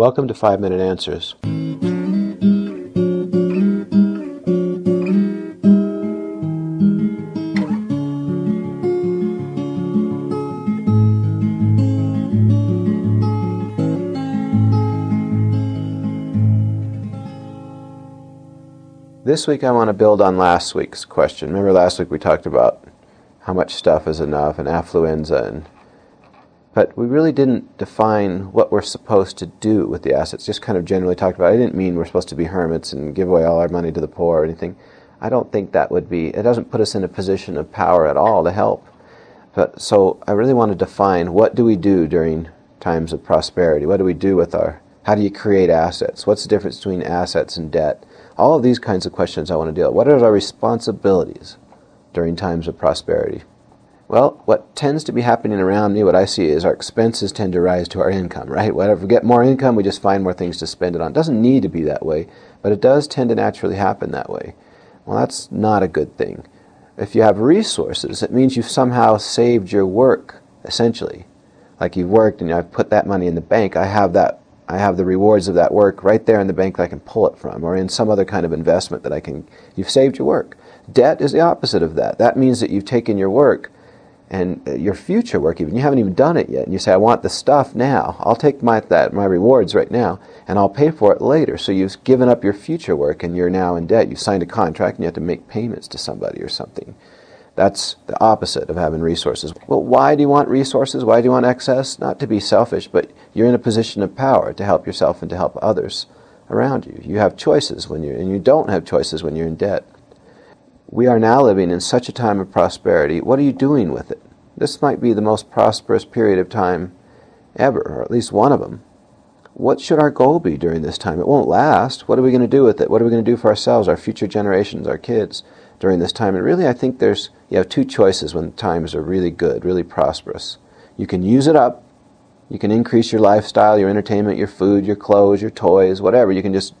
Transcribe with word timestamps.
Welcome 0.00 0.28
to 0.28 0.34
5 0.34 0.60
Minute 0.60 0.80
Answers. 0.80 1.34
This 19.22 19.46
week 19.46 19.62
I 19.62 19.70
want 19.70 19.88
to 19.88 19.92
build 19.92 20.22
on 20.22 20.38
last 20.38 20.74
week's 20.74 21.04
question. 21.04 21.50
Remember 21.50 21.74
last 21.74 21.98
week 21.98 22.10
we 22.10 22.18
talked 22.18 22.46
about 22.46 22.82
how 23.40 23.52
much 23.52 23.74
stuff 23.74 24.08
is 24.08 24.20
enough 24.20 24.58
and 24.58 24.66
affluenza 24.66 25.46
and 25.46 25.66
but 26.72 26.96
we 26.96 27.06
really 27.06 27.32
didn't 27.32 27.76
define 27.78 28.52
what 28.52 28.70
we're 28.70 28.82
supposed 28.82 29.36
to 29.38 29.46
do 29.46 29.86
with 29.86 30.02
the 30.02 30.14
assets. 30.14 30.46
Just 30.46 30.62
kind 30.62 30.78
of 30.78 30.84
generally 30.84 31.16
talked 31.16 31.36
about. 31.36 31.52
It. 31.52 31.54
I 31.54 31.58
didn't 31.58 31.74
mean 31.74 31.96
we're 31.96 32.04
supposed 32.04 32.28
to 32.28 32.36
be 32.36 32.44
hermits 32.44 32.92
and 32.92 33.14
give 33.14 33.28
away 33.28 33.44
all 33.44 33.58
our 33.58 33.68
money 33.68 33.90
to 33.90 34.00
the 34.00 34.08
poor 34.08 34.40
or 34.40 34.44
anything. 34.44 34.76
I 35.20 35.28
don't 35.28 35.50
think 35.50 35.72
that 35.72 35.90
would 35.90 36.08
be. 36.08 36.28
It 36.28 36.42
doesn't 36.42 36.70
put 36.70 36.80
us 36.80 36.94
in 36.94 37.04
a 37.04 37.08
position 37.08 37.56
of 37.56 37.72
power 37.72 38.06
at 38.06 38.16
all 38.16 38.44
to 38.44 38.52
help. 38.52 38.86
But 39.52 39.80
so 39.82 40.22
I 40.26 40.32
really 40.32 40.54
want 40.54 40.70
to 40.70 40.78
define 40.78 41.32
what 41.32 41.54
do 41.54 41.64
we 41.64 41.76
do 41.76 42.06
during 42.06 42.48
times 42.78 43.12
of 43.12 43.24
prosperity? 43.24 43.84
What 43.84 43.96
do 43.96 44.04
we 44.04 44.14
do 44.14 44.36
with 44.36 44.54
our? 44.54 44.80
How 45.04 45.14
do 45.16 45.22
you 45.22 45.30
create 45.30 45.70
assets? 45.70 46.26
What's 46.26 46.42
the 46.42 46.48
difference 46.48 46.76
between 46.76 47.02
assets 47.02 47.56
and 47.56 47.70
debt? 47.72 48.04
All 48.36 48.54
of 48.54 48.62
these 48.62 48.78
kinds 48.78 49.06
of 49.06 49.12
questions 49.12 49.50
I 49.50 49.56
want 49.56 49.68
to 49.68 49.78
deal 49.78 49.88
with. 49.88 49.96
What 49.96 50.08
are 50.08 50.24
our 50.24 50.32
responsibilities 50.32 51.56
during 52.12 52.36
times 52.36 52.68
of 52.68 52.78
prosperity? 52.78 53.42
Well, 54.10 54.42
what 54.44 54.74
tends 54.74 55.04
to 55.04 55.12
be 55.12 55.20
happening 55.20 55.60
around 55.60 55.92
me, 55.92 56.02
what 56.02 56.16
I 56.16 56.24
see 56.24 56.46
is 56.46 56.64
our 56.64 56.72
expenses 56.72 57.30
tend 57.30 57.52
to 57.52 57.60
rise 57.60 57.86
to 57.90 58.00
our 58.00 58.10
income, 58.10 58.48
right? 58.48 58.74
Whatever 58.74 59.02
we 59.02 59.08
get 59.08 59.22
more 59.22 59.44
income, 59.44 59.76
we 59.76 59.84
just 59.84 60.02
find 60.02 60.24
more 60.24 60.32
things 60.32 60.58
to 60.58 60.66
spend 60.66 60.96
it 60.96 61.00
on. 61.00 61.12
It 61.12 61.14
doesn't 61.14 61.40
need 61.40 61.62
to 61.62 61.68
be 61.68 61.82
that 61.82 62.04
way, 62.04 62.26
but 62.60 62.72
it 62.72 62.80
does 62.80 63.06
tend 63.06 63.28
to 63.28 63.36
naturally 63.36 63.76
happen 63.76 64.10
that 64.10 64.28
way. 64.28 64.56
Well, 65.06 65.16
that's 65.16 65.52
not 65.52 65.84
a 65.84 65.88
good 65.88 66.16
thing. 66.16 66.44
If 66.98 67.14
you 67.14 67.22
have 67.22 67.38
resources, 67.38 68.20
it 68.20 68.32
means 68.32 68.56
you've 68.56 68.68
somehow 68.68 69.16
saved 69.16 69.70
your 69.70 69.86
work, 69.86 70.42
essentially. 70.64 71.26
Like 71.78 71.94
you've 71.94 72.10
worked 72.10 72.40
and 72.40 72.52
I've 72.52 72.72
put 72.72 72.90
that 72.90 73.06
money 73.06 73.28
in 73.28 73.36
the 73.36 73.40
bank, 73.40 73.76
I 73.76 73.86
have 73.86 74.12
that 74.14 74.40
I 74.68 74.78
have 74.78 74.96
the 74.96 75.04
rewards 75.04 75.46
of 75.46 75.54
that 75.54 75.72
work 75.72 76.02
right 76.02 76.26
there 76.26 76.40
in 76.40 76.48
the 76.48 76.52
bank 76.52 76.78
that 76.78 76.82
I 76.82 76.88
can 76.88 77.00
pull 77.00 77.28
it 77.28 77.38
from, 77.38 77.62
or 77.62 77.76
in 77.76 77.88
some 77.88 78.10
other 78.10 78.24
kind 78.24 78.44
of 78.44 78.52
investment 78.52 79.04
that 79.04 79.12
I 79.12 79.20
can. 79.20 79.46
You've 79.76 79.90
saved 79.90 80.18
your 80.18 80.26
work. 80.26 80.58
Debt 80.92 81.20
is 81.20 81.30
the 81.30 81.40
opposite 81.40 81.82
of 81.84 81.94
that. 81.94 82.18
That 82.18 82.36
means 82.36 82.58
that 82.58 82.70
you've 82.70 82.84
taken 82.84 83.16
your 83.16 83.30
work 83.30 83.70
and 84.30 84.66
uh, 84.68 84.74
your 84.74 84.94
future 84.94 85.40
work 85.40 85.60
even. 85.60 85.74
You 85.74 85.82
haven't 85.82 85.98
even 85.98 86.14
done 86.14 86.36
it 86.36 86.48
yet. 86.48 86.64
And 86.64 86.72
you 86.72 86.78
say 86.78 86.92
i 86.92 86.96
want 86.96 87.22
the 87.22 87.28
stuff 87.28 87.74
now. 87.74 88.16
I'll 88.20 88.36
take 88.36 88.62
my 88.62 88.78
that 88.78 89.12
my 89.12 89.24
rewards 89.24 89.74
right 89.74 89.90
now 89.90 90.20
and 90.46 90.58
i'll 90.58 90.68
pay 90.68 90.90
for 90.92 91.12
it 91.12 91.20
later. 91.20 91.58
So 91.58 91.72
you've 91.72 92.02
given 92.04 92.28
up 92.28 92.44
your 92.44 92.52
future 92.52 92.94
work 92.94 93.22
and 93.22 93.36
you're 93.36 93.50
now 93.50 93.74
in 93.74 93.86
debt. 93.86 94.08
You've 94.08 94.20
signed 94.20 94.42
a 94.42 94.46
contract 94.46 94.96
and 94.96 95.02
you 95.02 95.06
have 95.06 95.14
to 95.14 95.20
make 95.20 95.48
payments 95.48 95.88
to 95.88 95.98
somebody 95.98 96.40
or 96.40 96.48
something. 96.48 96.94
That's 97.56 97.96
the 98.06 98.18
opposite 98.22 98.70
of 98.70 98.76
having 98.76 99.00
resources. 99.00 99.52
Well 99.66 99.82
why 99.82 100.14
do 100.14 100.22
you 100.22 100.28
want 100.28 100.48
resources? 100.48 101.04
Why 101.04 101.20
do 101.20 101.24
you 101.24 101.32
want 101.32 101.46
excess? 101.46 101.98
Not 101.98 102.20
to 102.20 102.28
be 102.28 102.38
selfish 102.38 102.86
but 102.86 103.10
you're 103.34 103.48
in 103.48 103.54
a 103.54 103.58
position 103.58 104.02
of 104.02 104.14
power 104.14 104.52
to 104.52 104.64
help 104.64 104.86
yourself 104.86 105.22
and 105.22 105.30
to 105.30 105.36
help 105.36 105.58
others 105.60 106.06
around 106.48 106.86
you. 106.86 107.00
You 107.02 107.18
have 107.18 107.36
choices 107.36 107.88
when 107.88 108.04
you're 108.04 108.16
and 108.16 108.30
you 108.30 108.38
don't 108.38 108.70
have 108.70 108.84
choices 108.84 109.24
when 109.24 109.34
you're 109.34 109.48
in 109.48 109.56
debt 109.56 109.84
we 110.90 111.06
are 111.06 111.20
now 111.20 111.40
living 111.40 111.70
in 111.70 111.80
such 111.80 112.08
a 112.08 112.12
time 112.12 112.40
of 112.40 112.50
prosperity. 112.50 113.20
What 113.20 113.38
are 113.38 113.42
you 113.42 113.52
doing 113.52 113.92
with 113.92 114.10
it? 114.10 114.20
This 114.56 114.82
might 114.82 115.00
be 115.00 115.12
the 115.12 115.20
most 115.20 115.50
prosperous 115.50 116.04
period 116.04 116.40
of 116.40 116.48
time 116.48 116.92
ever, 117.54 117.80
or 117.80 118.02
at 118.02 118.10
least 118.10 118.32
one 118.32 118.50
of 118.50 118.60
them. 118.60 118.82
What 119.54 119.80
should 119.80 120.00
our 120.00 120.10
goal 120.10 120.40
be 120.40 120.56
during 120.56 120.82
this 120.82 120.98
time? 120.98 121.20
It 121.20 121.28
won't 121.28 121.46
last. 121.46 122.08
What 122.08 122.18
are 122.18 122.22
we 122.22 122.32
going 122.32 122.40
to 122.42 122.48
do 122.48 122.64
with 122.64 122.80
it? 122.80 122.90
What 122.90 123.00
are 123.00 123.04
we 123.04 123.10
going 123.10 123.24
to 123.24 123.30
do 123.30 123.36
for 123.36 123.48
ourselves, 123.48 123.86
our 123.86 123.96
future 123.96 124.26
generations, 124.26 124.88
our 124.88 124.98
kids 124.98 125.44
during 125.78 126.00
this 126.00 126.12
time? 126.12 126.34
And 126.34 126.44
really, 126.44 126.66
I 126.66 126.72
think 126.72 126.98
there's 126.98 127.30
you 127.48 127.58
have 127.58 127.68
two 127.68 127.84
choices 127.84 128.34
when 128.34 128.52
times 128.52 128.94
are 128.94 129.02
really 129.02 129.30
good, 129.30 129.64
really 129.64 129.84
prosperous. 129.84 130.58
You 130.96 131.06
can 131.06 131.22
use 131.22 131.46
it 131.46 131.56
up. 131.56 131.84
You 132.48 132.58
can 132.58 132.72
increase 132.72 133.12
your 133.12 133.20
lifestyle, 133.20 133.78
your 133.78 133.88
entertainment, 133.88 134.38
your 134.38 134.48
food, 134.48 134.84
your 134.84 134.96
clothes, 134.96 135.40
your 135.40 135.52
toys, 135.52 136.02
whatever. 136.02 136.32
You 136.32 136.42
can 136.42 136.52
just 136.52 136.74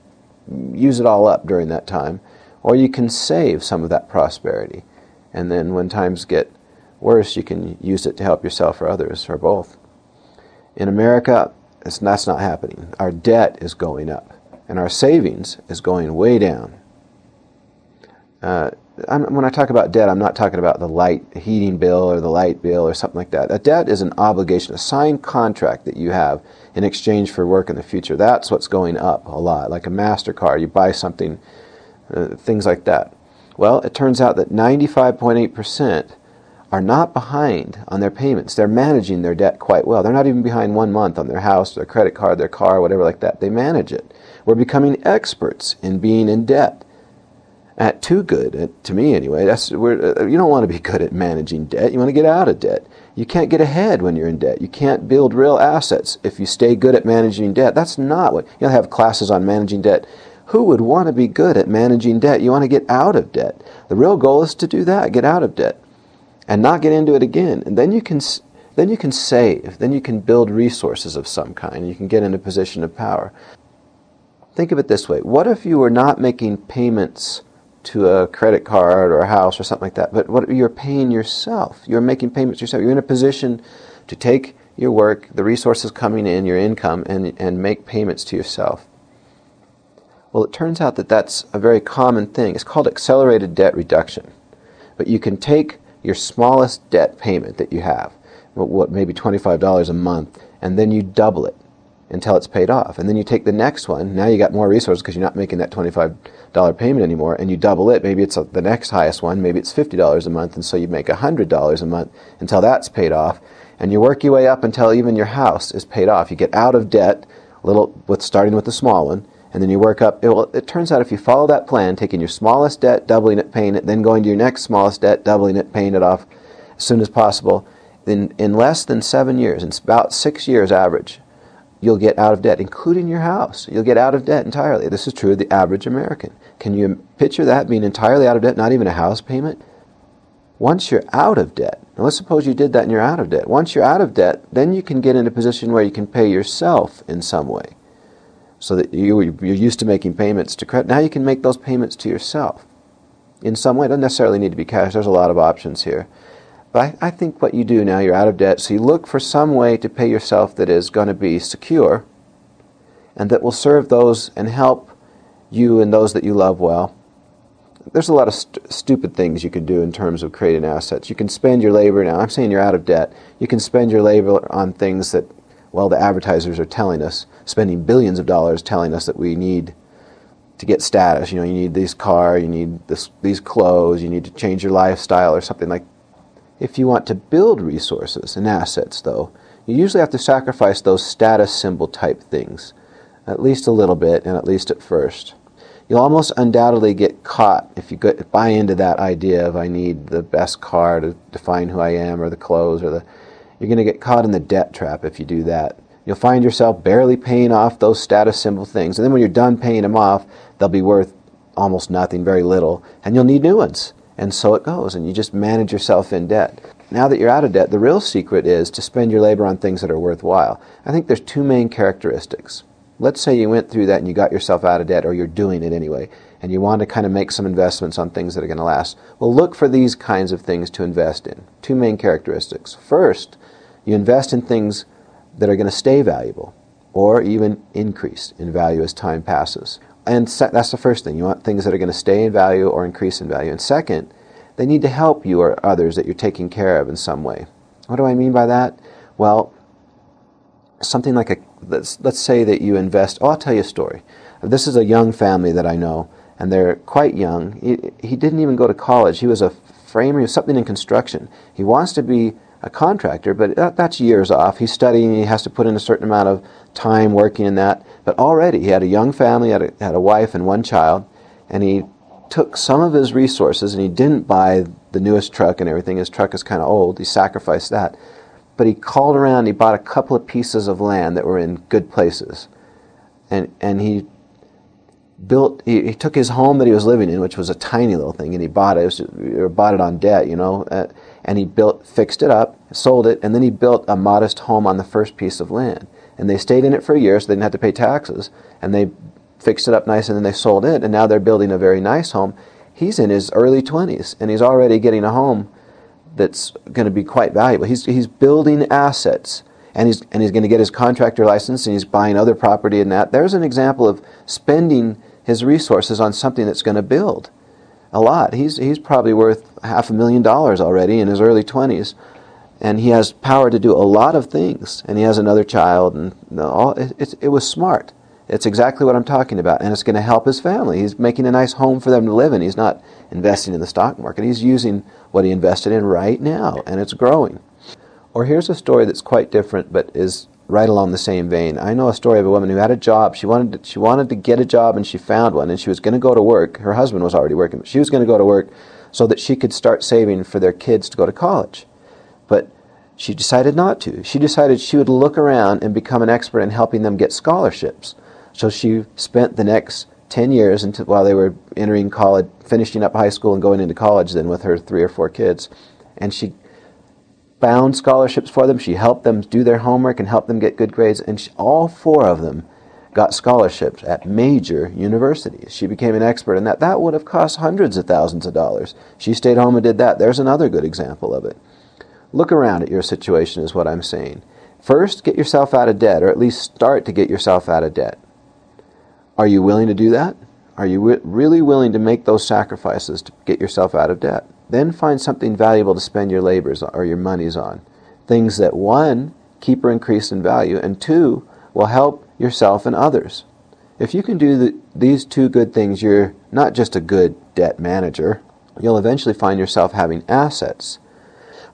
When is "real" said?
55.32-55.58, 63.96-64.16, 217.78-218.00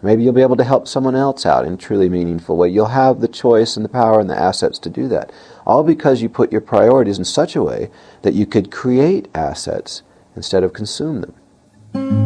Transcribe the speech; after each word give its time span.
Maybe 0.03 0.25
you'll 0.25 0.33
be 0.33 0.43
able 0.43 0.57
to 0.57 0.65
help 0.65 0.88
someone 0.88 1.15
else 1.15 1.47
out 1.47 1.65
in 1.65 1.75
a 1.75 1.76
truly 1.76 2.09
meaningful 2.09 2.57
way. 2.57 2.69
You'll 2.69 2.87
have 2.87 3.21
the 3.21 3.29
choice 3.29 3.76
and 3.76 3.85
the 3.85 3.91
power 3.91 4.21
and 4.21 4.29
the 4.29 4.38
assets 4.38 4.79
to 4.81 4.91
do 4.91 5.09
that. 5.09 5.33
All 5.67 5.85
because 5.85 6.21
you 6.21 6.29
put 6.29 6.53
your 6.53 6.61
priorities 6.61 7.19
in 7.19 7.25
such 7.25 7.57
a 7.57 7.62
way 7.62 7.91
that 8.23 8.35
you 8.35 8.47
could 8.47 8.71
create 8.71 9.29
assets 9.35 10.03
instead 10.35 10.65
of 10.65 10.73
consume 10.73 11.23
them. 11.23 12.25